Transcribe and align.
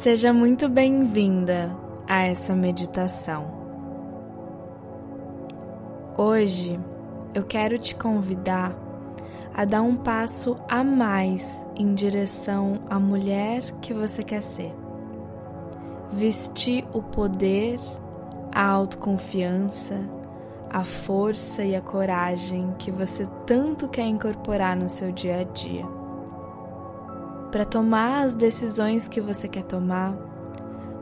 Seja 0.00 0.32
muito 0.32 0.66
bem-vinda 0.66 1.76
a 2.08 2.22
essa 2.22 2.54
meditação. 2.54 3.52
Hoje 6.16 6.80
eu 7.34 7.44
quero 7.44 7.78
te 7.78 7.94
convidar 7.94 8.74
a 9.52 9.66
dar 9.66 9.82
um 9.82 9.94
passo 9.94 10.56
a 10.66 10.82
mais 10.82 11.66
em 11.76 11.92
direção 11.92 12.80
à 12.88 12.98
mulher 12.98 13.60
que 13.82 13.92
você 13.92 14.22
quer 14.22 14.42
ser. 14.42 14.74
Vestir 16.10 16.82
o 16.94 17.02
poder, 17.02 17.78
a 18.50 18.66
autoconfiança, 18.70 20.00
a 20.70 20.82
força 20.82 21.62
e 21.62 21.76
a 21.76 21.80
coragem 21.82 22.74
que 22.78 22.90
você 22.90 23.28
tanto 23.44 23.86
quer 23.86 24.06
incorporar 24.06 24.74
no 24.74 24.88
seu 24.88 25.12
dia 25.12 25.40
a 25.40 25.44
dia. 25.44 25.99
Para 27.50 27.64
tomar 27.64 28.24
as 28.24 28.34
decisões 28.34 29.08
que 29.08 29.20
você 29.20 29.48
quer 29.48 29.64
tomar, 29.64 30.14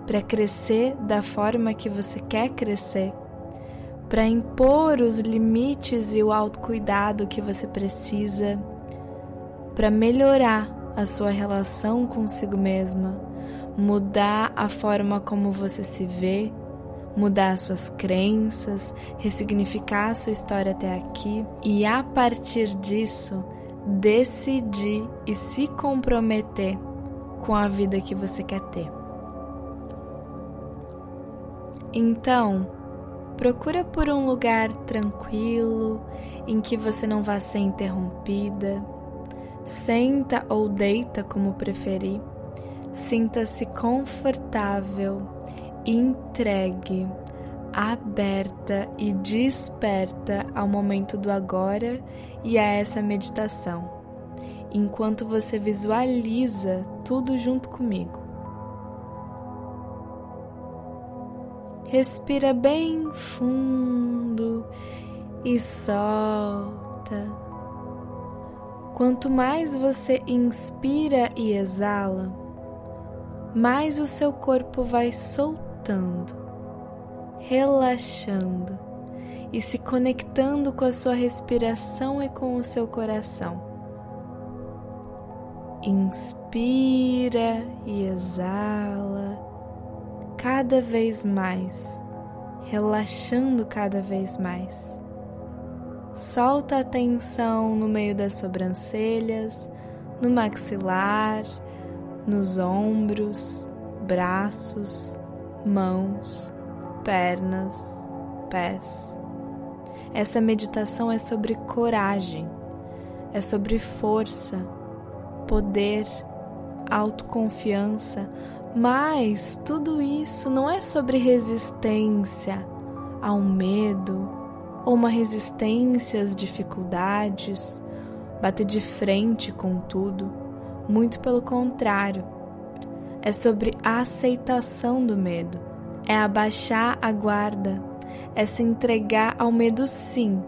para 0.07 0.23
crescer 0.23 0.95
da 0.97 1.23
forma 1.23 1.75
que 1.75 1.89
você 1.89 2.19
quer 2.21 2.49
crescer, 2.51 3.13
para 4.09 4.27
impor 4.27 5.01
os 5.01 5.19
limites 5.19 6.15
e 6.15 6.23
o 6.23 6.33
autocuidado 6.33 7.27
que 7.27 7.41
você 7.41 7.67
precisa, 7.67 8.59
para 9.75 9.91
melhorar 9.91 10.93
a 10.97 11.05
sua 11.05 11.31
relação 11.31 12.07
consigo 12.07 12.57
mesma, 12.57 13.21
mudar 13.77 14.53
a 14.57 14.69
forma 14.69 15.21
como 15.21 15.53
você 15.53 15.83
se 15.83 16.07
vê 16.07 16.51
mudar 17.19 17.59
suas 17.59 17.91
crenças, 17.91 18.95
ressignificar 19.19 20.15
sua 20.15 20.33
história 20.33 20.71
até 20.71 20.95
aqui. 20.95 21.45
E 21.65 21.85
a 21.85 22.03
partir 22.03 22.69
disso 22.77 23.45
decidir 23.89 25.09
e 25.27 25.35
se 25.35 25.67
comprometer 25.67 26.79
com 27.41 27.55
a 27.55 27.67
vida 27.67 28.01
que 28.01 28.15
você 28.15 28.43
quer 28.43 28.61
ter. 28.61 28.91
Então, 31.93 32.67
procura 33.37 33.83
por 33.83 34.11
um 34.11 34.27
lugar 34.27 34.71
tranquilo 34.85 36.01
em 36.47 36.61
que 36.61 36.77
você 36.77 37.07
não 37.07 37.23
vá 37.23 37.41
ser 37.41 37.61
interrompida. 37.61 38.85
Senta 39.65 40.45
ou 40.49 40.69
deita 40.69 41.25
como 41.25 41.55
preferir. 41.55 42.21
Sinta-se 42.93 43.65
confortável 43.67 45.39
entregue, 45.87 47.09
aberta 47.73 48.89
e 48.99 49.13
desperta 49.13 50.47
ao 50.55 50.67
momento 50.67 51.17
do 51.17 51.31
agora 51.31 52.03
e 52.43 52.59
a 52.59 52.63
essa 52.63 53.03
meditação, 53.03 53.91
enquanto 54.73 55.27
você 55.27 55.59
visualiza 55.59 56.83
tudo 57.05 57.39
junto 57.39 57.69
comigo. 57.69 58.29
Respira 61.87 62.53
bem 62.53 63.11
fundo 63.15 64.67
e 65.45 65.59
solta. 65.59 67.49
Quanto 68.95 69.31
mais 69.31 69.75
você 69.75 70.21
inspira 70.27 71.31
e 71.37 71.53
exala, 71.53 72.31
mais 73.55 74.01
o 74.01 74.07
seu 74.07 74.33
corpo 74.33 74.83
vai 74.83 75.13
soltando, 75.13 76.35
relaxando 77.41 78.79
e 79.53 79.61
se 79.61 79.79
conectando 79.79 80.73
com 80.73 80.85
a 80.85 80.93
sua 80.93 81.15
respiração 81.15 82.23
e 82.23 82.29
com 82.29 82.57
o 82.57 82.65
seu 82.65 82.87
coração. 82.87 83.63
Inspira 85.83 87.65
e 87.87 88.03
exala 88.05 89.39
cada 90.37 90.81
vez 90.81 91.25
mais, 91.25 92.01
relaxando 92.65 93.65
cada 93.65 94.03
vez 94.03 94.37
mais. 94.37 95.01
Solta 96.15 96.81
a 96.81 96.85
tensão 96.85 97.77
no 97.77 97.89
meio 97.89 98.15
das 98.15 98.35
sobrancelhas, 98.35 99.71
no 100.21 100.29
maxilar, 100.29 101.45
nos 102.27 102.59
ombros, 102.59 103.69
braços, 104.07 105.19
mãos, 105.65 106.53
pernas, 107.09 108.05
pés. 108.51 109.17
Essa 110.13 110.43
meditação 110.43 111.11
é 111.11 111.17
sobre 111.17 111.55
coragem, 111.55 112.47
é 113.33 113.41
sobre 113.41 113.79
força, 113.79 114.59
poder, 115.47 116.07
autoconfiança, 116.91 118.29
mas 118.77 119.59
tudo 119.65 120.03
isso 120.03 120.51
não 120.51 120.69
é 120.69 120.83
sobre 120.83 121.17
resistência 121.17 122.63
ao 123.23 123.41
medo 123.41 124.29
ou 124.85 124.93
uma 124.93 125.09
resistência 125.09 126.21
às 126.21 126.37
dificuldades, 126.37 127.83
bater 128.43 128.67
de 128.67 128.83
frente 128.83 129.51
com 129.51 129.81
tudo. 129.81 130.31
Muito 130.87 131.21
pelo 131.21 131.41
contrário 131.41 132.23
é 133.23 133.33
sobre 133.33 133.71
a 133.83 134.01
aceitação 134.01 135.07
do 135.07 135.17
medo, 135.17 135.68
é 136.09 136.17
abaixar 136.17 136.99
a 137.03 137.13
guarda, 137.13 137.83
é 138.35 138.47
se 138.47 138.63
entregar 138.63 139.37
ao 139.39 139.53
medo 139.53 139.87
sim, 139.87 140.43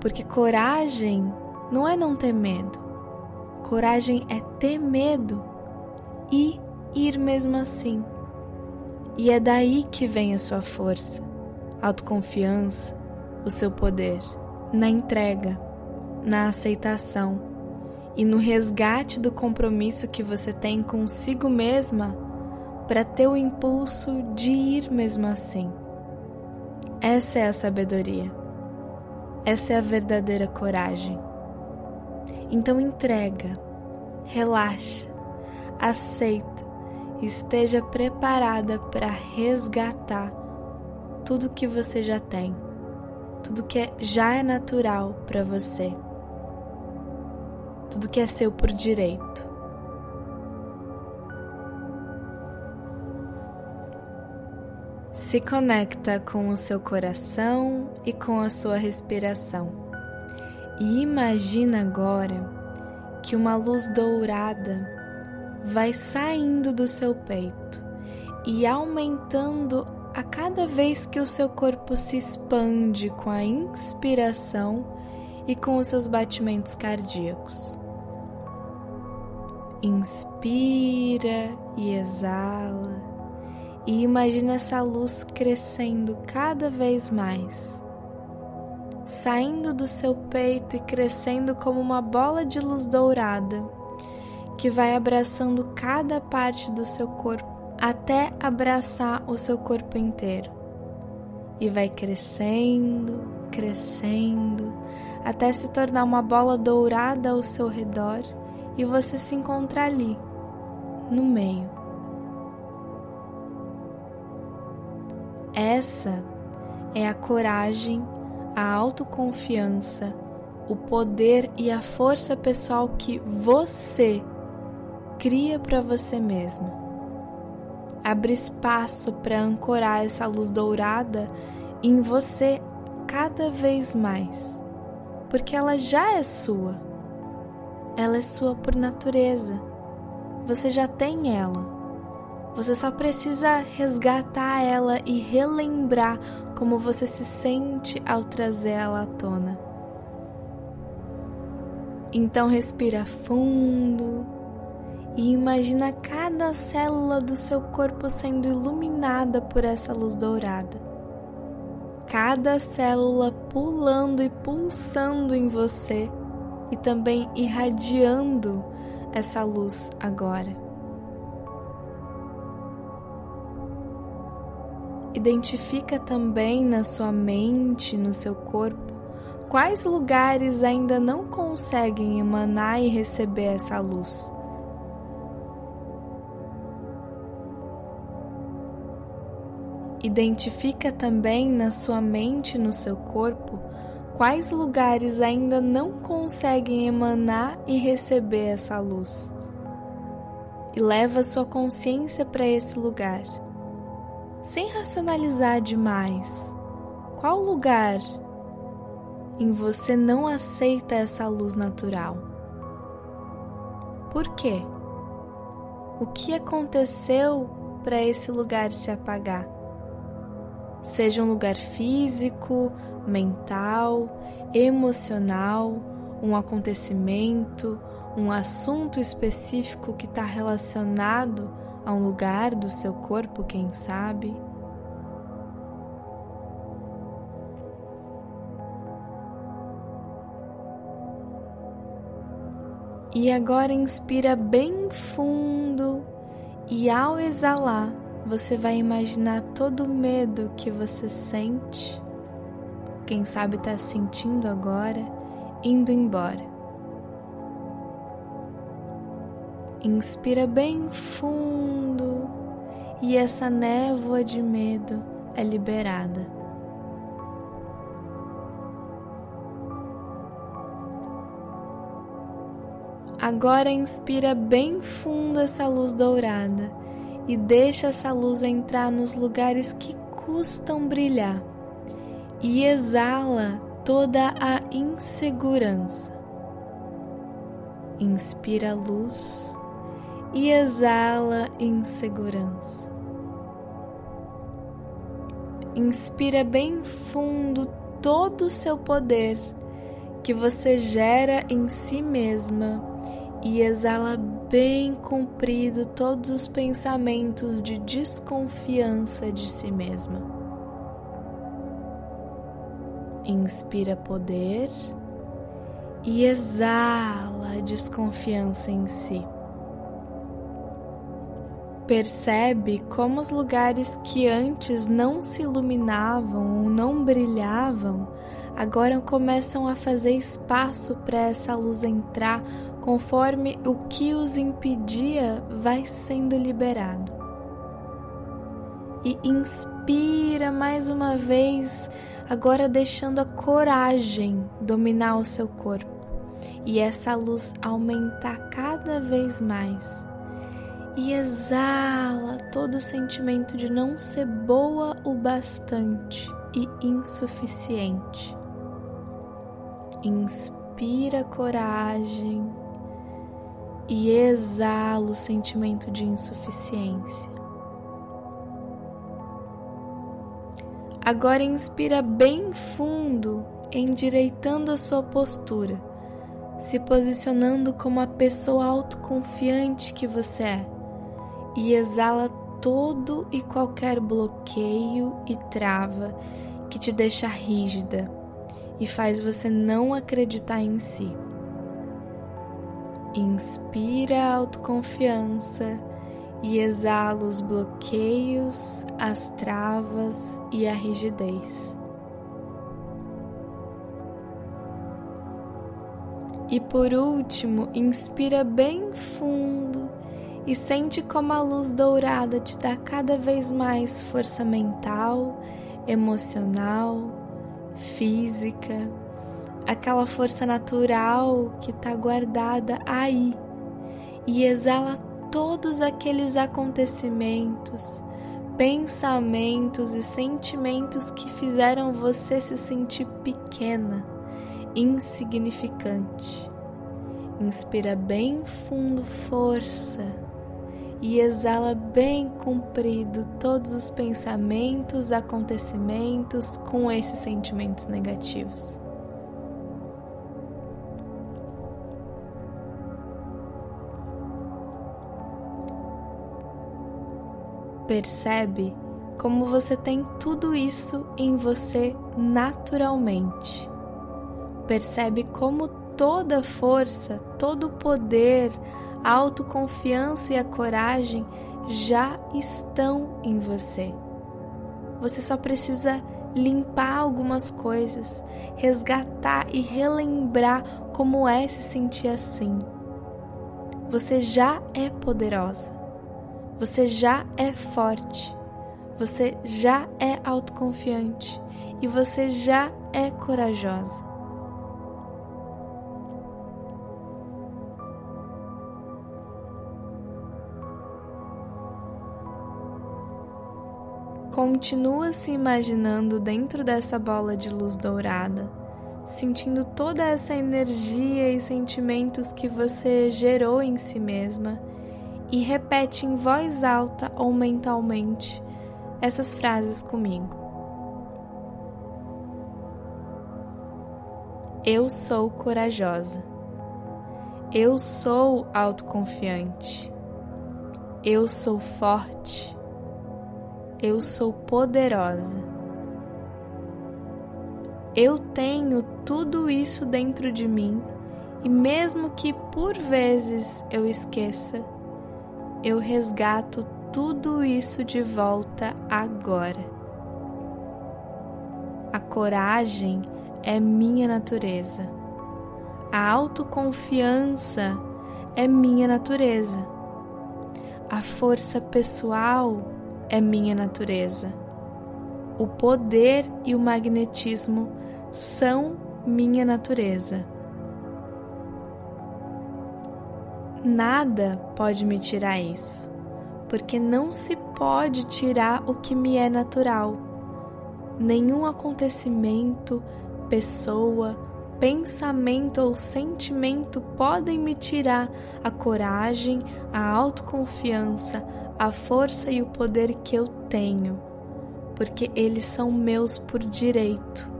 porque 0.00 0.24
coragem 0.24 1.32
não 1.70 1.88
é 1.88 1.96
não 1.96 2.16
ter 2.16 2.32
medo, 2.32 2.78
coragem 3.62 4.26
é 4.28 4.40
ter 4.58 4.78
medo 4.78 5.42
e 6.32 6.60
ir 6.94 7.16
mesmo 7.16 7.56
assim. 7.56 8.04
E 9.16 9.30
é 9.30 9.38
daí 9.38 9.86
que 9.90 10.06
vem 10.06 10.34
a 10.34 10.38
sua 10.38 10.62
força, 10.62 11.22
autoconfiança, 11.80 12.96
o 13.44 13.50
seu 13.50 13.70
poder, 13.70 14.20
na 14.72 14.88
entrega, 14.88 15.60
na 16.24 16.48
aceitação 16.48 17.40
e 18.16 18.24
no 18.24 18.38
resgate 18.38 19.20
do 19.20 19.30
compromisso 19.30 20.08
que 20.08 20.22
você 20.22 20.52
tem 20.52 20.82
consigo 20.82 21.48
mesma 21.48 22.16
para 22.92 23.06
ter 23.06 23.26
o 23.26 23.34
impulso 23.34 24.22
de 24.34 24.50
ir 24.50 24.92
mesmo 24.92 25.26
assim. 25.26 25.72
Essa 27.00 27.38
é 27.38 27.46
a 27.46 27.52
sabedoria. 27.54 28.30
Essa 29.46 29.72
é 29.72 29.78
a 29.78 29.80
verdadeira 29.80 30.46
coragem. 30.46 31.18
Então 32.50 32.78
entrega, 32.78 33.54
relaxa, 34.26 35.08
aceita, 35.80 36.66
esteja 37.22 37.80
preparada 37.80 38.78
para 38.78 39.08
resgatar 39.08 40.30
tudo 41.24 41.48
que 41.48 41.66
você 41.66 42.02
já 42.02 42.20
tem, 42.20 42.54
tudo 43.42 43.62
que 43.62 43.90
já 44.00 44.34
é 44.34 44.42
natural 44.42 45.14
para 45.26 45.42
você 45.42 45.96
tudo 47.90 48.08
que 48.08 48.20
é 48.20 48.26
seu 48.26 48.50
por 48.50 48.72
direito. 48.72 49.51
Se 55.12 55.40
conecta 55.40 56.18
com 56.18 56.48
o 56.48 56.56
seu 56.56 56.80
coração 56.80 57.90
e 58.04 58.14
com 58.14 58.40
a 58.40 58.48
sua 58.48 58.76
respiração. 58.76 59.70
E 60.80 61.02
imagina 61.02 61.82
agora 61.82 62.50
que 63.22 63.36
uma 63.36 63.54
luz 63.56 63.90
dourada 63.90 64.90
vai 65.66 65.92
saindo 65.92 66.72
do 66.72 66.88
seu 66.88 67.14
peito 67.14 67.84
e 68.46 68.66
aumentando 68.66 69.86
a 70.14 70.22
cada 70.22 70.66
vez 70.66 71.04
que 71.04 71.20
o 71.20 71.26
seu 71.26 71.48
corpo 71.48 71.94
se 71.94 72.16
expande 72.16 73.10
com 73.10 73.28
a 73.28 73.44
inspiração 73.44 74.86
e 75.46 75.54
com 75.54 75.76
os 75.76 75.88
seus 75.88 76.06
batimentos 76.06 76.74
cardíacos. 76.74 77.78
Inspira 79.82 81.50
e 81.76 81.94
exala, 81.94 83.11
e 83.86 84.02
imagina 84.02 84.54
essa 84.54 84.80
luz 84.82 85.24
crescendo 85.24 86.16
cada 86.26 86.70
vez 86.70 87.10
mais, 87.10 87.82
saindo 89.04 89.74
do 89.74 89.86
seu 89.88 90.14
peito 90.14 90.76
e 90.76 90.80
crescendo 90.80 91.54
como 91.54 91.80
uma 91.80 92.00
bola 92.00 92.44
de 92.44 92.60
luz 92.60 92.86
dourada 92.86 93.62
que 94.56 94.70
vai 94.70 94.94
abraçando 94.94 95.72
cada 95.74 96.20
parte 96.20 96.70
do 96.70 96.86
seu 96.86 97.08
corpo 97.08 97.50
até 97.80 98.32
abraçar 98.38 99.24
o 99.26 99.36
seu 99.36 99.58
corpo 99.58 99.98
inteiro. 99.98 100.48
E 101.58 101.68
vai 101.68 101.88
crescendo, 101.88 103.48
crescendo, 103.50 104.72
até 105.24 105.52
se 105.52 105.68
tornar 105.68 106.04
uma 106.04 106.22
bola 106.22 106.56
dourada 106.56 107.30
ao 107.30 107.42
seu 107.42 107.66
redor 107.66 108.20
e 108.76 108.84
você 108.84 109.18
se 109.18 109.34
encontra 109.34 109.84
ali, 109.84 110.16
no 111.10 111.24
meio. 111.24 111.68
Essa 115.54 116.24
é 116.94 117.06
a 117.06 117.12
coragem, 117.12 118.02
a 118.56 118.72
autoconfiança, 118.72 120.14
o 120.68 120.74
poder 120.74 121.50
e 121.56 121.70
a 121.70 121.82
força 121.82 122.34
pessoal 122.36 122.88
que 122.96 123.18
você 123.18 124.22
cria 125.18 125.58
para 125.58 125.80
você 125.80 126.18
mesma. 126.18 126.72
Abre 128.02 128.32
espaço 128.32 129.12
para 129.12 129.40
ancorar 129.40 130.04
essa 130.04 130.26
luz 130.26 130.50
dourada 130.50 131.30
em 131.82 132.00
você 132.00 132.60
cada 133.06 133.50
vez 133.50 133.94
mais, 133.94 134.60
porque 135.28 135.54
ela 135.54 135.76
já 135.76 136.14
é 136.14 136.22
sua. 136.22 136.80
Ela 137.96 138.16
é 138.16 138.22
sua 138.22 138.54
por 138.54 138.74
natureza. 138.74 139.60
Você 140.46 140.70
já 140.70 140.88
tem 140.88 141.36
ela. 141.36 141.81
Você 142.54 142.74
só 142.74 142.90
precisa 142.90 143.56
resgatar 143.58 144.62
ela 144.62 145.00
e 145.06 145.18
relembrar 145.20 146.18
como 146.56 146.78
você 146.78 147.06
se 147.06 147.24
sente 147.24 148.02
ao 148.06 148.24
trazer 148.24 148.70
ela 148.70 149.02
à 149.02 149.06
tona. 149.06 149.58
Então 152.12 152.46
respira 152.46 153.06
fundo 153.06 154.26
e 155.16 155.32
imagina 155.32 155.92
cada 155.92 156.52
célula 156.52 157.20
do 157.20 157.34
seu 157.34 157.60
corpo 157.60 158.10
sendo 158.10 158.48
iluminada 158.48 159.40
por 159.40 159.64
essa 159.64 159.94
luz 159.94 160.14
dourada. 160.14 160.80
Cada 162.06 162.58
célula 162.58 163.32
pulando 163.32 164.22
e 164.22 164.28
pulsando 164.28 165.34
em 165.34 165.48
você 165.48 166.10
e 166.70 166.76
também 166.76 167.30
irradiando 167.34 168.62
essa 169.12 169.42
luz 169.42 169.90
agora. 169.98 170.61
Identifica 175.14 175.98
também 175.98 176.64
na 176.64 176.84
sua 176.84 177.12
mente, 177.12 177.96
no 177.96 178.14
seu 178.14 178.34
corpo, 178.34 178.94
quais 179.48 179.84
lugares 179.84 180.62
ainda 180.62 180.98
não 180.98 181.26
conseguem 181.26 182.18
emanar 182.18 182.80
e 182.80 182.88
receber 182.88 183.54
essa 183.54 183.78
luz. 183.80 184.32
Identifica 190.02 190.90
também 190.90 191.52
na 191.52 191.70
sua 191.70 192.00
mente 192.00 192.58
no 192.58 192.72
seu 192.72 192.96
corpo 192.96 193.58
quais 194.16 194.50
lugares 194.50 195.20
ainda 195.20 195.60
não 195.60 195.92
conseguem 196.00 196.86
emanar 196.86 197.58
e 197.66 197.78
receber 197.78 198.46
essa 198.46 198.80
luz. 198.80 199.34
E 200.74 200.80
leva 200.80 201.22
sua 201.22 201.44
consciência 201.44 202.24
para 202.24 202.46
esse 202.46 202.78
lugar, 202.78 203.22
sem 204.42 204.68
racionalizar 204.70 205.60
demais. 205.60 206.52
Qual 207.16 207.40
lugar 207.40 208.00
em 209.38 209.52
você 209.52 209.96
não 209.96 210.26
aceita 210.26 210.94
essa 210.94 211.26
luz 211.28 211.54
natural? 211.54 212.16
Por 214.10 214.34
quê? 214.34 214.62
O 216.00 216.06
que 216.06 216.34
aconteceu 216.34 217.48
para 217.82 218.02
esse 218.02 218.30
lugar 218.30 218.72
se 218.72 218.90
apagar? 218.90 219.62
seja 220.82 221.22
um 221.22 221.28
lugar 221.28 221.56
físico, 221.56 222.72
mental, 223.06 224.20
emocional, 224.52 225.80
um 226.22 226.36
acontecimento, 226.36 227.80
um 228.16 228.30
assunto 228.30 229.00
específico 229.00 229.94
que 229.94 230.06
está 230.06 230.24
relacionado 230.24 231.50
a 231.84 231.92
um 231.92 232.04
lugar 232.04 232.54
do 232.54 232.70
seu 232.70 232.92
corpo, 232.92 233.44
quem 233.44 233.72
sabe. 233.72 234.34
E 243.14 243.30
agora 243.30 243.72
inspira 243.72 244.34
bem 244.34 244.90
fundo 244.90 246.02
e 246.66 246.88
ao 246.88 247.20
exalar, 247.20 247.92
você 248.24 248.56
vai 248.56 248.78
imaginar 248.78 249.42
todo 249.54 249.84
o 249.84 249.88
medo 249.88 250.50
que 250.56 250.70
você 250.70 251.08
sente, 251.08 252.00
quem 253.04 253.24
sabe 253.24 253.56
está 253.56 253.76
sentindo 253.76 254.48
agora, 254.48 255.00
indo 255.62 255.92
embora. 255.92 256.51
Inspira 259.84 260.46
bem 260.46 260.88
fundo 260.90 262.30
e 263.02 263.16
essa 263.16 263.50
névoa 263.50 264.22
de 264.22 264.40
medo 264.40 265.02
é 265.34 265.42
liberada. 265.42 266.24
Agora 273.20 273.70
inspira 273.70 274.36
bem 274.36 274.80
fundo 274.80 275.40
essa 275.40 275.66
luz 275.66 275.94
dourada 275.94 276.70
e 277.26 277.36
deixa 277.36 277.88
essa 277.88 278.12
luz 278.12 278.44
entrar 278.44 278.90
nos 278.90 279.16
lugares 279.16 279.72
que 279.72 279.96
custam 280.24 280.86
brilhar 280.86 281.42
e 282.40 282.64
exala 282.64 283.60
toda 283.84 284.32
a 284.40 284.62
insegurança. 284.70 286.12
Inspira 287.98 288.74
luz 288.74 289.56
e 290.34 290.50
exala 290.50 291.48
insegurança. 291.58 292.90
Inspira 295.74 296.44
bem 296.44 296.84
fundo 296.84 297.66
todo 298.00 298.42
o 298.42 298.50
seu 298.50 298.76
poder 298.76 299.38
que 300.22 300.32
você 300.32 300.78
gera 300.78 301.44
em 301.48 301.68
si 301.68 302.02
mesma 302.02 302.82
e 303.42 303.60
exala 303.60 304.16
bem 304.16 304.94
comprido 304.94 305.86
todos 305.86 306.30
os 306.30 306.46
pensamentos 306.46 307.62
de 307.62 307.78
desconfiança 307.78 309.32
de 309.32 309.50
si 309.50 309.70
mesma. 309.70 310.20
Inspira 313.24 313.96
poder 313.96 314.68
e 316.04 316.24
exala 316.24 317.62
desconfiança 317.64 318.70
em 318.70 318.86
si. 318.88 319.24
Percebe 321.92 322.78
como 322.88 323.20
os 323.20 323.28
lugares 323.28 324.00
que 324.02 324.26
antes 324.26 324.86
não 324.86 325.20
se 325.20 325.42
iluminavam 325.42 326.62
ou 326.62 326.70
não 326.70 327.04
brilhavam 327.04 328.08
agora 328.56 328.98
começam 328.98 329.68
a 329.68 329.74
fazer 329.74 330.12
espaço 330.12 330.96
para 331.04 331.18
essa 331.18 331.54
luz 331.54 331.84
entrar 331.84 332.42
conforme 332.80 333.58
o 333.66 333.74
que 333.90 334.14
os 334.14 334.38
impedia 334.38 335.44
vai 335.60 335.84
sendo 335.84 336.34
liberado. 336.34 337.12
E 339.04 339.18
inspira 339.22 340.50
mais 340.50 340.88
uma 340.88 341.18
vez, 341.18 341.90
agora 342.26 342.70
deixando 342.70 343.18
a 343.18 343.26
coragem 343.26 344.42
dominar 344.62 345.18
o 345.18 345.24
seu 345.24 345.46
corpo 345.46 345.90
e 346.64 346.78
essa 346.78 347.14
luz 347.14 347.52
aumentar 347.60 348.48
cada 348.48 348.98
vez 348.98 349.42
mais. 349.42 350.10
E 350.94 351.14
exala 351.14 352.36
todo 352.52 352.74
o 352.74 352.80
sentimento 352.80 353.56
de 353.56 353.70
não 353.72 353.96
ser 353.96 354.26
boa 354.26 354.96
o 355.04 355.14
bastante 355.14 356.30
e 356.54 356.68
insuficiente. 356.86 358.36
Inspira 360.02 361.24
coragem 361.24 362.46
e 363.88 364.10
exala 364.10 365.10
o 365.10 365.14
sentimento 365.14 365.90
de 365.90 366.04
insuficiência. 366.04 367.32
Agora 371.04 371.42
inspira 371.42 372.00
bem 372.00 372.52
fundo, 372.52 373.44
endireitando 373.72 374.70
a 374.70 374.76
sua 374.76 375.02
postura, 375.02 375.80
se 376.58 376.78
posicionando 376.78 377.72
como 377.72 377.98
a 377.98 378.06
pessoa 378.06 378.64
autoconfiante 378.64 379.92
que 379.94 380.06
você 380.06 380.44
é, 380.44 380.71
e 381.56 381.74
exala 381.74 382.28
todo 382.60 383.26
e 383.32 383.42
qualquer 383.42 383.98
bloqueio 383.98 385.16
e 385.26 385.36
trava 385.50 386.14
que 386.70 386.78
te 386.78 386.92
deixa 386.92 387.26
rígida 387.26 388.10
e 388.78 388.86
faz 388.86 389.20
você 389.20 389.50
não 389.50 389.92
acreditar 389.92 390.60
em 390.60 390.78
si. 390.78 391.14
Inspira 393.14 394.22
a 394.22 394.34
autoconfiança 394.36 395.78
e 396.42 396.58
exala 396.58 397.24
os 397.24 397.40
bloqueios, 397.40 398.86
as 398.98 399.30
travas 399.30 400.40
e 400.50 400.66
a 400.66 400.72
rigidez. 400.72 401.76
E 406.50 406.60
por 406.60 406.92
último, 406.92 407.68
inspira 407.74 408.44
bem 408.44 408.92
fundo 408.92 409.81
e 410.46 410.54
sente 410.54 411.02
como 411.02 411.32
a 411.32 411.40
luz 411.40 411.72
dourada 411.72 412.40
te 412.40 412.56
dá 412.58 412.76
cada 412.76 413.16
vez 413.16 413.50
mais 413.50 414.02
força 414.02 414.44
mental, 414.44 415.40
emocional, 415.86 417.10
física 417.76 418.88
aquela 419.66 420.06
força 420.06 420.44
natural 420.44 421.52
que 421.60 421.70
está 421.70 421.94
guardada 421.94 422.78
aí 422.86 423.34
e 424.26 424.44
exala 424.44 424.96
todos 425.30 425.80
aqueles 425.80 426.36
acontecimentos, 426.36 428.02
pensamentos 428.56 429.94
e 429.94 430.02
sentimentos 430.02 431.10
que 431.10 431.30
fizeram 431.30 431.92
você 431.92 432.40
se 432.40 432.56
sentir 432.56 433.06
pequena, 433.24 434.04
insignificante. 434.74 436.50
Inspira 437.40 437.96
bem 437.96 438.44
fundo 438.44 439.02
força 439.02 440.31
e 441.02 441.18
exala 441.18 441.74
bem 441.74 442.28
comprido 442.28 443.26
todos 443.40 443.72
os 443.72 443.90
pensamentos, 443.90 445.10
acontecimentos 445.10 446.56
com 446.56 446.90
esses 446.90 447.18
sentimentos 447.18 447.88
negativos. 447.88 448.80
Percebe 457.88 458.72
como 459.18 459.46
você 459.46 459.76
tem 459.76 460.06
tudo 460.20 460.54
isso 460.54 461.04
em 461.18 461.36
você 461.36 461.96
naturalmente. 462.16 463.68
Percebe 464.68 465.24
como 465.24 465.66
toda 465.68 466.44
força, 466.44 467.18
todo 467.38 467.70
poder, 467.70 468.52
a 469.02 469.12
autoconfiança 469.12 470.34
e 470.34 470.38
a 470.38 470.44
coragem 470.44 471.26
já 471.68 472.18
estão 472.34 473.20
em 473.22 473.38
você. 473.38 473.94
Você 475.00 475.20
só 475.20 475.36
precisa 475.36 476.02
limpar 476.34 476.96
algumas 476.96 477.50
coisas, 477.50 478.22
resgatar 478.56 479.46
e 479.52 479.60
relembrar 479.60 480.64
como 480.92 481.28
é 481.28 481.46
se 481.48 481.62
sentir 481.62 482.08
assim. 482.08 482.58
Você 483.90 484.20
já 484.20 484.62
é 484.74 484.88
poderosa. 484.88 485.72
Você 486.58 486.86
já 486.86 487.26
é 487.36 487.52
forte. 487.52 488.34
Você 488.98 489.36
já 489.44 489.88
é 489.98 490.20
autoconfiante 490.24 491.40
e 491.80 491.88
você 491.88 492.30
já 492.30 492.70
é 492.92 493.10
corajosa. 493.10 494.11
Continua 504.32 505.12
se 505.12 505.30
imaginando 505.30 506.18
dentro 506.18 506.64
dessa 506.64 506.98
bola 506.98 507.36
de 507.36 507.50
luz 507.50 507.76
dourada, 507.76 508.50
sentindo 509.04 509.62
toda 509.62 510.02
essa 510.02 510.34
energia 510.34 511.30
e 511.30 511.38
sentimentos 511.38 512.32
que 512.32 512.48
você 512.48 513.10
gerou 513.10 513.62
em 513.62 513.76
si 513.76 514.00
mesma 514.00 514.58
e 515.30 515.42
repete 515.42 516.06
em 516.06 516.16
voz 516.16 516.64
alta 516.64 517.12
ou 517.14 517.30
mentalmente 517.30 518.42
essas 519.02 519.34
frases 519.34 519.82
comigo. 519.82 520.34
Eu 524.64 524.88
sou 524.88 525.28
corajosa. 525.28 526.24
Eu 527.52 527.78
sou 527.78 528.46
autoconfiante. 528.54 529.92
Eu 531.04 531.28
sou 531.28 531.58
forte. 531.58 532.56
Eu 533.82 534.00
sou 534.00 534.32
poderosa. 534.32 535.36
Eu 537.96 538.16
tenho 538.16 538.84
tudo 539.04 539.50
isso 539.50 539.84
dentro 539.84 540.30
de 540.30 540.46
mim 540.46 540.80
e, 541.42 541.48
mesmo 541.48 542.10
que 542.10 542.32
por 542.32 542.74
vezes 542.78 543.64
eu 543.72 543.84
esqueça, 543.84 544.64
eu 545.64 545.80
resgato 545.80 546.64
tudo 546.92 547.42
isso 547.42 547.82
de 547.82 548.00
volta 548.02 548.72
agora. 548.88 549.66
A 551.92 551.98
coragem 551.98 553.02
é 553.42 553.58
minha 553.58 554.06
natureza. 554.06 554.88
A 555.90 556.08
autoconfiança 556.08 557.76
é 558.36 558.46
minha 558.46 558.86
natureza. 558.86 559.58
A 560.88 561.02
força 561.02 561.60
pessoal 561.60 562.80
é 563.08 563.20
minha 563.20 563.54
natureza. 563.54 564.32
O 565.38 565.46
poder 565.46 566.24
e 566.44 566.54
o 566.54 566.58
magnetismo 566.58 567.70
são 568.10 568.76
minha 569.06 569.44
natureza. 569.44 570.24
Nada 573.64 574.40
pode 574.56 574.84
me 574.84 574.98
tirar 574.98 575.40
isso, 575.40 575.88
porque 576.48 576.78
não 576.78 577.12
se 577.12 577.36
pode 577.36 578.04
tirar 578.04 578.62
o 578.68 578.74
que 578.74 578.94
me 578.94 579.16
é 579.16 579.30
natural. 579.30 579.96
Nenhum 580.98 581.46
acontecimento, 581.46 582.82
pessoa, 583.28 584.16
pensamento 584.58 585.60
ou 585.60 585.74
sentimento 585.74 586.80
podem 586.80 587.38
me 587.38 587.54
tirar 587.54 588.10
a 588.44 588.50
coragem, 588.50 589.40
a 589.72 589.90
autoconfiança, 589.90 591.24
a 591.62 591.70
força 591.70 592.28
e 592.28 592.42
o 592.42 592.46
poder 592.46 592.92
que 593.04 593.14
eu 593.14 593.28
tenho, 593.48 594.02
porque 594.74 595.08
eles 595.14 595.44
são 595.44 595.70
meus 595.70 596.18
por 596.18 596.40
direito. 596.40 597.30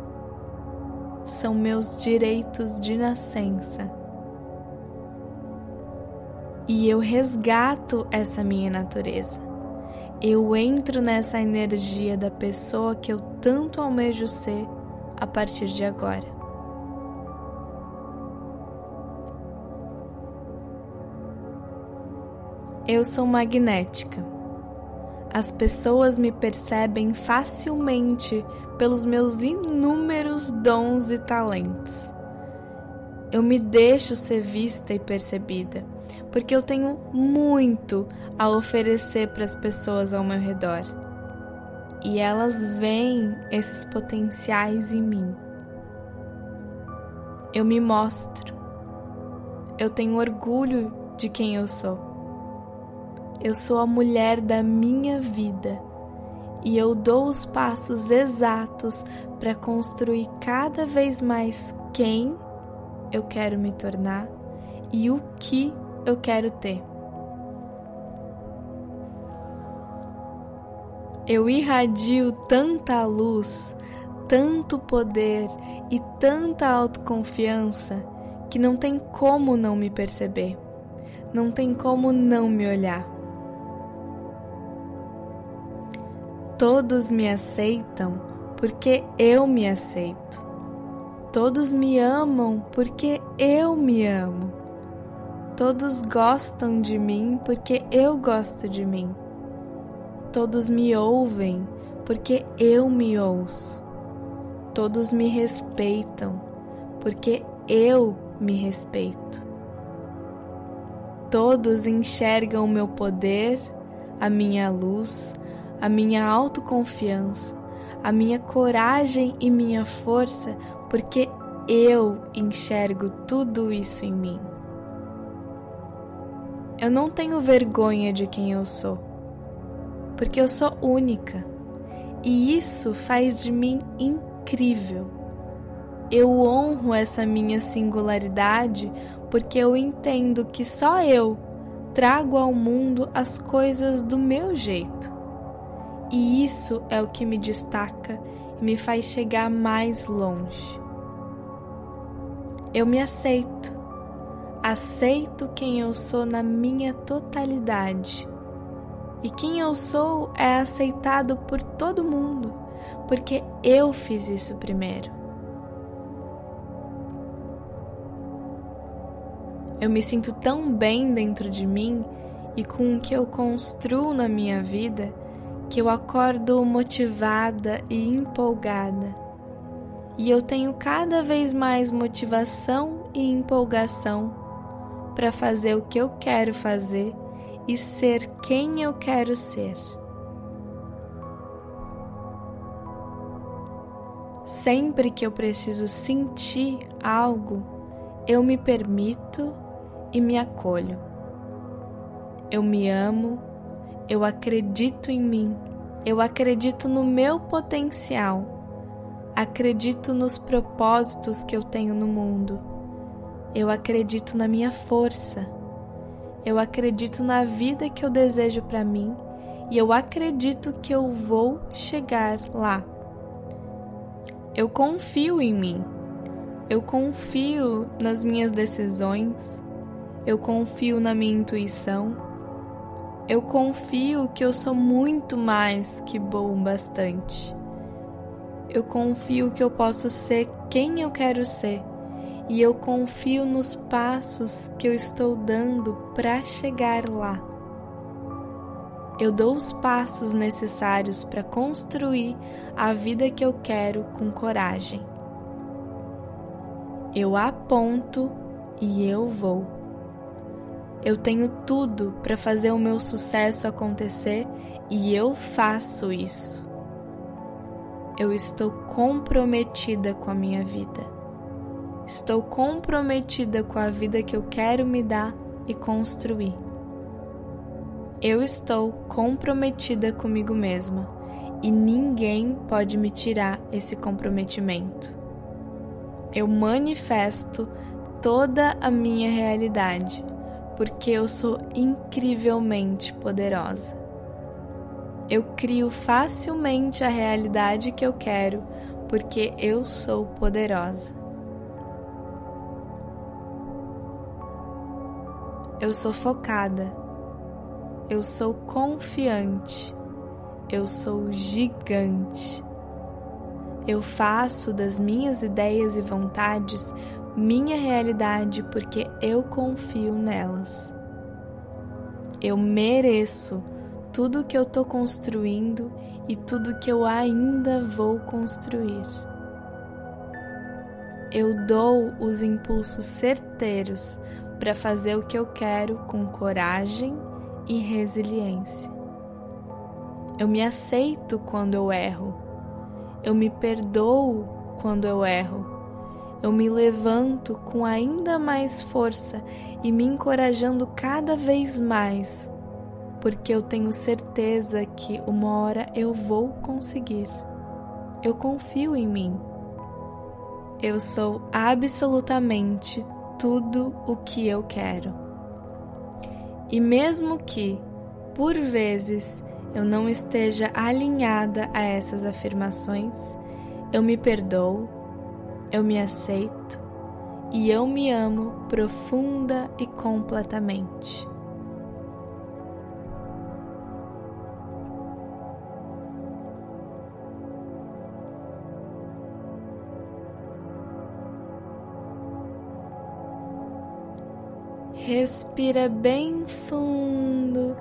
São 1.26 1.52
meus 1.52 2.00
direitos 2.00 2.78
de 2.78 2.96
nascença. 2.96 3.90
E 6.68 6.88
eu 6.88 7.00
resgato 7.00 8.06
essa 8.12 8.44
minha 8.44 8.70
natureza. 8.70 9.40
Eu 10.20 10.54
entro 10.54 11.02
nessa 11.02 11.40
energia 11.40 12.16
da 12.16 12.30
pessoa 12.30 12.94
que 12.94 13.12
eu 13.12 13.18
tanto 13.40 13.82
almejo 13.82 14.28
ser 14.28 14.68
a 15.16 15.26
partir 15.26 15.66
de 15.66 15.84
agora. 15.84 16.41
Eu 22.92 23.04
sou 23.04 23.24
magnética. 23.24 24.22
As 25.32 25.50
pessoas 25.50 26.18
me 26.18 26.30
percebem 26.30 27.14
facilmente 27.14 28.44
pelos 28.76 29.06
meus 29.06 29.40
inúmeros 29.40 30.52
dons 30.52 31.10
e 31.10 31.16
talentos. 31.16 32.12
Eu 33.32 33.42
me 33.42 33.58
deixo 33.58 34.14
ser 34.14 34.42
vista 34.42 34.92
e 34.92 34.98
percebida, 34.98 35.82
porque 36.30 36.54
eu 36.54 36.60
tenho 36.60 36.98
muito 37.14 38.06
a 38.38 38.50
oferecer 38.50 39.28
para 39.28 39.44
as 39.44 39.56
pessoas 39.56 40.12
ao 40.12 40.22
meu 40.22 40.38
redor. 40.38 40.82
E 42.04 42.18
elas 42.18 42.66
veem 42.66 43.34
esses 43.50 43.86
potenciais 43.86 44.92
em 44.92 45.00
mim. 45.00 45.34
Eu 47.54 47.64
me 47.64 47.80
mostro. 47.80 48.54
Eu 49.78 49.88
tenho 49.88 50.18
orgulho 50.18 50.92
de 51.16 51.30
quem 51.30 51.54
eu 51.56 51.66
sou. 51.66 52.11
Eu 53.44 53.56
sou 53.56 53.78
a 53.78 53.86
mulher 53.86 54.40
da 54.40 54.62
minha 54.62 55.20
vida 55.20 55.82
e 56.62 56.78
eu 56.78 56.94
dou 56.94 57.26
os 57.26 57.44
passos 57.44 58.08
exatos 58.08 59.04
para 59.40 59.52
construir 59.52 60.28
cada 60.40 60.86
vez 60.86 61.20
mais 61.20 61.74
quem 61.92 62.36
eu 63.10 63.24
quero 63.24 63.58
me 63.58 63.72
tornar 63.72 64.28
e 64.92 65.10
o 65.10 65.20
que 65.40 65.74
eu 66.06 66.18
quero 66.18 66.52
ter. 66.52 66.80
Eu 71.26 71.50
irradio 71.50 72.30
tanta 72.48 73.04
luz, 73.04 73.76
tanto 74.28 74.78
poder 74.78 75.48
e 75.90 75.98
tanta 76.20 76.68
autoconfiança 76.68 78.04
que 78.48 78.58
não 78.58 78.76
tem 78.76 79.00
como 79.00 79.56
não 79.56 79.74
me 79.74 79.90
perceber, 79.90 80.56
não 81.34 81.50
tem 81.50 81.74
como 81.74 82.12
não 82.12 82.48
me 82.48 82.68
olhar. 82.68 83.21
Todos 86.62 87.10
me 87.10 87.28
aceitam 87.28 88.12
porque 88.56 89.02
eu 89.18 89.48
me 89.48 89.68
aceito. 89.68 90.40
Todos 91.32 91.72
me 91.72 91.98
amam 91.98 92.64
porque 92.70 93.20
eu 93.36 93.74
me 93.74 94.06
amo. 94.06 94.52
Todos 95.56 96.02
gostam 96.02 96.80
de 96.80 96.96
mim 97.00 97.40
porque 97.44 97.82
eu 97.90 98.16
gosto 98.16 98.68
de 98.68 98.86
mim. 98.86 99.12
Todos 100.32 100.68
me 100.68 100.94
ouvem 100.94 101.66
porque 102.04 102.46
eu 102.56 102.88
me 102.88 103.18
ouço. 103.18 103.82
Todos 104.72 105.12
me 105.12 105.26
respeitam 105.26 106.40
porque 107.00 107.44
eu 107.66 108.16
me 108.38 108.54
respeito. 108.54 109.44
Todos 111.28 111.88
enxergam 111.88 112.66
o 112.66 112.68
meu 112.68 112.86
poder, 112.86 113.60
a 114.20 114.30
minha 114.30 114.70
luz, 114.70 115.34
a 115.82 115.88
minha 115.88 116.24
autoconfiança, 116.24 117.58
a 118.04 118.12
minha 118.12 118.38
coragem 118.38 119.34
e 119.40 119.50
minha 119.50 119.84
força, 119.84 120.56
porque 120.88 121.28
eu 121.66 122.22
enxergo 122.32 123.10
tudo 123.26 123.72
isso 123.72 124.04
em 124.04 124.12
mim. 124.12 124.38
Eu 126.80 126.88
não 126.88 127.10
tenho 127.10 127.40
vergonha 127.40 128.12
de 128.12 128.28
quem 128.28 128.52
eu 128.52 128.64
sou, 128.64 128.96
porque 130.16 130.40
eu 130.40 130.46
sou 130.46 130.72
única 130.80 131.44
e 132.22 132.56
isso 132.56 132.94
faz 132.94 133.42
de 133.42 133.50
mim 133.50 133.80
incrível. 133.98 135.10
Eu 136.12 136.30
honro 136.42 136.94
essa 136.94 137.26
minha 137.26 137.60
singularidade 137.60 138.92
porque 139.28 139.58
eu 139.58 139.76
entendo 139.76 140.44
que 140.44 140.64
só 140.64 141.02
eu 141.02 141.36
trago 141.92 142.36
ao 142.36 142.52
mundo 142.52 143.10
as 143.12 143.36
coisas 143.36 144.00
do 144.00 144.16
meu 144.16 144.54
jeito. 144.54 145.11
E 146.12 146.44
isso 146.44 146.82
é 146.90 147.00
o 147.00 147.08
que 147.08 147.24
me 147.24 147.38
destaca 147.38 148.20
e 148.60 148.64
me 148.64 148.76
faz 148.76 149.06
chegar 149.06 149.48
mais 149.48 150.06
longe. 150.06 150.78
Eu 152.74 152.84
me 152.84 153.00
aceito. 153.00 153.74
Aceito 154.62 155.48
quem 155.54 155.80
eu 155.80 155.94
sou 155.94 156.26
na 156.26 156.42
minha 156.42 156.92
totalidade. 156.92 158.28
E 159.22 159.30
quem 159.30 159.58
eu 159.58 159.74
sou 159.74 160.30
é 160.36 160.56
aceitado 160.56 161.36
por 161.36 161.62
todo 161.62 162.04
mundo, 162.04 162.52
porque 163.08 163.42
eu 163.62 163.92
fiz 163.92 164.28
isso 164.28 164.56
primeiro. 164.56 165.10
Eu 169.80 169.88
me 169.88 170.02
sinto 170.02 170.32
tão 170.32 170.72
bem 170.72 171.14
dentro 171.14 171.48
de 171.48 171.66
mim 171.66 172.04
e 172.54 172.64
com 172.64 172.96
o 172.96 173.00
que 173.00 173.14
eu 173.14 173.26
construo 173.26 174.12
na 174.12 174.28
minha 174.28 174.62
vida 174.62 175.21
que 175.72 175.80
eu 175.80 175.88
acordo 175.88 176.62
motivada 176.66 177.82
e 177.88 178.06
empolgada. 178.06 179.14
E 180.18 180.28
eu 180.28 180.42
tenho 180.42 180.74
cada 180.74 181.22
vez 181.22 181.54
mais 181.54 181.90
motivação 181.90 183.04
e 183.14 183.24
empolgação 183.24 184.34
para 185.14 185.32
fazer 185.32 185.74
o 185.74 185.80
que 185.80 185.98
eu 185.98 186.10
quero 186.20 186.52
fazer 186.52 187.14
e 187.66 187.78
ser 187.78 188.28
quem 188.42 188.82
eu 188.82 188.92
quero 188.92 189.34
ser. 189.34 189.74
Sempre 194.44 195.10
que 195.10 195.24
eu 195.24 195.32
preciso 195.32 195.88
sentir 195.88 196.86
algo, 197.02 197.62
eu 198.28 198.42
me 198.42 198.58
permito 198.58 199.54
e 200.12 200.20
me 200.20 200.36
acolho. 200.36 200.98
Eu 202.50 202.62
me 202.62 202.90
amo, 202.90 203.51
eu 204.08 204.24
acredito 204.24 205.10
em 205.10 205.20
mim, 205.20 205.56
eu 206.04 206.20
acredito 206.20 206.88
no 206.88 207.04
meu 207.04 207.38
potencial, 207.38 209.32
acredito 209.34 210.12
nos 210.12 210.38
propósitos 210.38 211.42
que 211.44 211.56
eu 211.56 211.62
tenho 211.62 211.94
no 211.94 212.06
mundo, 212.06 212.60
eu 213.54 213.70
acredito 213.70 214.36
na 214.36 214.48
minha 214.48 214.70
força, 214.70 215.48
eu 216.44 216.58
acredito 216.58 217.22
na 217.22 217.44
vida 217.44 217.88
que 217.88 218.04
eu 218.04 218.10
desejo 218.10 218.62
para 218.62 218.84
mim 218.84 219.14
e 219.70 219.78
eu 219.78 219.92
acredito 219.92 220.74
que 220.82 220.92
eu 220.92 221.10
vou 221.10 221.60
chegar 221.72 222.38
lá. 222.52 222.84
Eu 224.54 224.68
confio 224.68 225.40
em 225.40 225.54
mim. 225.54 225.82
Eu 226.68 226.82
confio 226.82 227.86
nas 228.00 228.22
minhas 228.22 228.50
decisões, 228.50 229.62
eu 230.26 230.38
confio 230.38 231.00
na 231.00 231.14
minha 231.14 231.32
intuição. 231.32 232.16
Eu 233.28 233.40
confio 233.40 234.28
que 234.34 234.44
eu 234.44 234.52
sou 234.52 234.74
muito 234.74 235.36
mais 235.36 236.02
que 236.06 236.18
bom 236.18 236.60
bastante. 236.60 237.54
Eu 238.68 238.82
confio 238.82 239.52
que 239.52 239.62
eu 239.62 239.70
posso 239.70 240.10
ser 240.10 240.48
quem 240.68 241.00
eu 241.00 241.10
quero 241.10 241.44
ser 241.44 241.80
e 242.48 242.60
eu 242.60 242.74
confio 242.74 243.46
nos 243.46 243.76
passos 243.76 244.72
que 244.76 244.88
eu 244.88 244.94
estou 244.94 245.36
dando 245.36 245.94
para 246.14 246.42
chegar 246.42 247.08
lá. 247.08 247.40
Eu 249.20 249.30
dou 249.30 249.54
os 249.54 249.72
passos 249.74 250.32
necessários 250.32 251.22
para 251.22 251.44
construir 251.44 252.36
a 252.76 252.92
vida 252.92 253.30
que 253.30 253.44
eu 253.44 253.54
quero 253.62 254.04
com 254.18 254.32
coragem. 254.32 255.00
Eu 257.14 257.36
aponto 257.36 258.32
e 258.80 259.06
eu 259.06 259.28
vou. 259.28 259.81
Eu 261.04 261.16
tenho 261.16 261.48
tudo 261.66 262.14
para 262.22 262.36
fazer 262.36 262.70
o 262.70 262.78
meu 262.78 263.00
sucesso 263.00 263.66
acontecer 263.66 264.46
e 264.88 265.14
eu 265.14 265.34
faço 265.34 266.12
isso. 266.12 266.64
Eu 268.16 268.32
estou 268.32 268.70
comprometida 268.70 270.14
com 270.14 270.30
a 270.30 270.34
minha 270.34 270.64
vida. 270.64 271.04
Estou 272.06 272.40
comprometida 272.40 273.64
com 273.64 273.80
a 273.80 273.90
vida 273.90 274.22
que 274.22 274.36
eu 274.36 274.44
quero 274.44 274.86
me 274.86 275.02
dar 275.02 275.34
e 275.66 275.74
construir. 275.74 276.54
Eu 278.20 278.40
estou 278.40 278.92
comprometida 279.08 280.12
comigo 280.12 280.54
mesma 280.54 281.10
e 281.64 281.70
ninguém 281.70 282.56
pode 282.68 282.96
me 282.96 283.10
tirar 283.10 283.60
esse 283.72 283.96
comprometimento. 283.96 285.12
Eu 286.32 286.46
manifesto 286.46 287.68
toda 288.20 288.76
a 288.80 288.88
minha 288.88 289.30
realidade 289.30 290.24
porque 290.76 291.10
eu 291.10 291.28
sou 291.28 291.58
incrivelmente 291.74 293.12
poderosa. 293.14 293.96
Eu 295.30 295.42
crio 295.56 295.90
facilmente 295.90 297.04
a 297.04 297.08
realidade 297.08 297.92
que 297.92 298.04
eu 298.04 298.12
quero, 298.12 298.62
porque 299.08 299.54
eu 299.58 299.86
sou 299.86 300.26
poderosa. 300.26 301.14
Eu 305.80 305.92
sou 305.92 306.12
focada. 306.12 306.92
Eu 308.08 308.22
sou 308.22 308.54
confiante. 308.54 309.94
Eu 310.70 310.86
sou 310.86 311.32
gigante. 311.32 312.62
Eu 313.86 314.00
faço 314.00 314.72
das 314.72 315.00
minhas 315.00 315.42
ideias 315.42 315.96
e 315.96 316.00
vontades 316.00 316.94
minha 317.36 317.76
realidade 317.76 318.62
porque 318.64 319.10
eu 319.20 319.42
confio 319.42 320.12
nelas. 320.14 320.94
Eu 322.40 322.56
mereço 322.56 323.62
tudo 324.12 324.44
que 324.44 324.56
eu 324.56 324.64
estou 324.64 324.84
construindo 324.84 325.90
e 326.28 326.36
tudo 326.36 326.78
que 326.78 326.90
eu 326.90 327.04
ainda 327.04 327.84
vou 327.84 328.18
construir. 328.20 329.06
Eu 331.32 331.66
dou 331.66 332.12
os 332.20 332.42
impulsos 332.42 333.04
certeiros 333.04 334.20
para 334.58 334.74
fazer 334.74 335.16
o 335.16 335.22
que 335.22 335.38
eu 335.38 335.46
quero 335.46 335.96
com 336.06 336.26
coragem 336.26 337.16
e 337.66 337.78
resiliência. 337.78 338.90
Eu 340.38 340.46
me 340.46 340.62
aceito 340.62 341.38
quando 341.38 341.74
eu 341.74 341.90
erro. 341.90 342.34
Eu 343.24 343.34
me 343.34 343.48
perdoo 343.48 344.76
quando 344.82 345.06
eu 345.06 345.24
erro 345.24 345.71
eu 346.42 346.50
me 346.50 346.68
levanto 346.68 347.54
com 347.54 347.84
ainda 347.84 348.38
mais 348.38 348.82
força 348.82 349.42
e 349.82 349.92
me 349.92 350.04
encorajando 350.04 350.86
cada 350.88 351.36
vez 351.36 351.80
mais, 351.80 352.50
porque 353.20 353.54
eu 353.54 353.62
tenho 353.62 353.92
certeza 353.92 354.84
que 354.84 355.22
uma 355.26 355.60
hora 355.60 355.86
eu 355.94 356.12
vou 356.12 356.48
conseguir. 356.54 357.28
Eu 358.22 358.34
confio 358.34 358.96
em 358.96 359.06
mim. 359.06 359.38
Eu 360.82 360.98
sou 360.98 361.42
absolutamente 361.52 363.04
tudo 363.38 363.94
o 364.06 364.16
que 364.16 364.48
eu 364.48 364.64
quero. 364.64 365.14
E 366.70 366.80
mesmo 366.80 367.38
que, 367.38 367.78
por 368.34 368.54
vezes, 368.54 369.42
eu 369.74 369.84
não 369.84 370.08
esteja 370.08 370.70
alinhada 370.74 371.70
a 371.72 371.82
essas 371.82 372.24
afirmações, 372.24 373.36
eu 373.92 374.02
me 374.02 374.16
perdoo 374.16 375.01
eu 375.72 375.82
me 375.82 375.98
aceito 375.98 376.78
e 377.50 377.70
eu 377.70 377.86
me 377.86 378.10
amo 378.10 378.66
profunda 378.68 379.70
e 379.78 379.86
completamente. 379.86 381.26
Respira 394.94 395.88
bem 395.88 396.46
fundo 396.46 397.76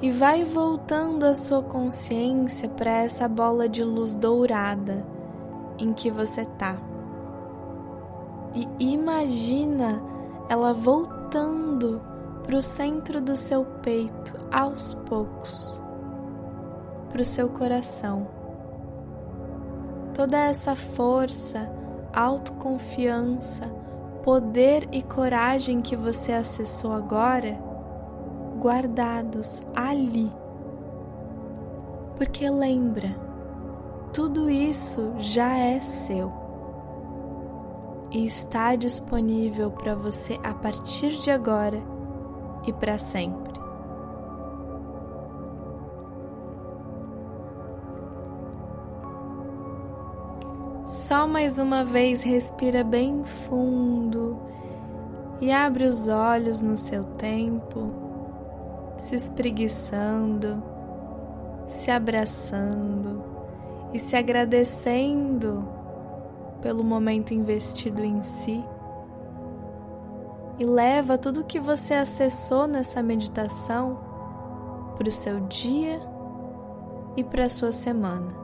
e 0.00 0.10
vai 0.10 0.42
voltando 0.44 1.24
a 1.24 1.34
sua 1.34 1.62
consciência 1.62 2.68
para 2.68 3.02
essa 3.02 3.28
bola 3.28 3.68
de 3.68 3.84
luz 3.84 4.16
dourada 4.16 5.04
em 5.78 5.92
que 5.92 6.10
você 6.10 6.42
está 6.42 6.76
e 8.54 8.68
imagina 8.78 10.02
ela 10.48 10.72
voltando 10.74 12.02
para 12.42 12.56
o 12.56 12.62
centro 12.62 13.20
do 13.20 13.36
seu 13.36 13.64
peito 13.82 14.38
aos 14.50 14.94
poucos, 14.94 15.80
para 17.08 17.22
o 17.22 17.24
seu 17.24 17.48
coração. 17.48 18.26
Toda 20.14 20.38
essa 20.38 20.76
força, 20.76 21.70
autoconfiança, 22.12 23.66
poder 24.22 24.88
e 24.92 25.02
coragem 25.02 25.80
que 25.80 25.96
você 25.96 26.32
acessou 26.32 26.92
agora 26.92 27.58
guardados 28.58 29.62
ali. 29.74 30.30
Porque 32.16 32.48
lembra, 32.50 33.16
tudo 34.12 34.50
isso 34.50 35.14
já 35.18 35.56
é 35.56 35.80
seu 35.80 36.41
e 38.12 38.26
está 38.26 38.76
disponível 38.76 39.70
para 39.70 39.94
você 39.94 40.38
a 40.44 40.52
partir 40.52 41.12
de 41.16 41.30
agora 41.30 41.82
e 42.66 42.72
para 42.72 42.98
sempre. 42.98 43.52
Só 50.84 51.26
mais 51.26 51.58
uma 51.58 51.84
vez 51.84 52.22
respira 52.22 52.84
bem 52.84 53.24
fundo 53.24 54.38
e 55.40 55.50
abre 55.50 55.84
os 55.84 56.06
olhos 56.06 56.60
no 56.60 56.76
seu 56.76 57.04
tempo, 57.04 57.90
se 58.98 59.14
espreguiçando, 59.14 60.62
se 61.66 61.90
abraçando 61.90 63.24
e 63.94 63.98
se 63.98 64.14
agradecendo 64.16 65.81
pelo 66.62 66.82
momento 66.82 67.34
investido 67.34 68.02
em 68.02 68.22
si. 68.22 68.64
E 70.58 70.64
leva 70.64 71.18
tudo 71.18 71.40
o 71.40 71.44
que 71.44 71.60
você 71.60 71.94
acessou 71.94 72.66
nessa 72.66 73.02
meditação 73.02 73.98
para 74.96 75.08
o 75.08 75.12
seu 75.12 75.40
dia 75.40 76.00
e 77.16 77.24
para 77.24 77.46
a 77.46 77.50
sua 77.50 77.72
semana. 77.72 78.41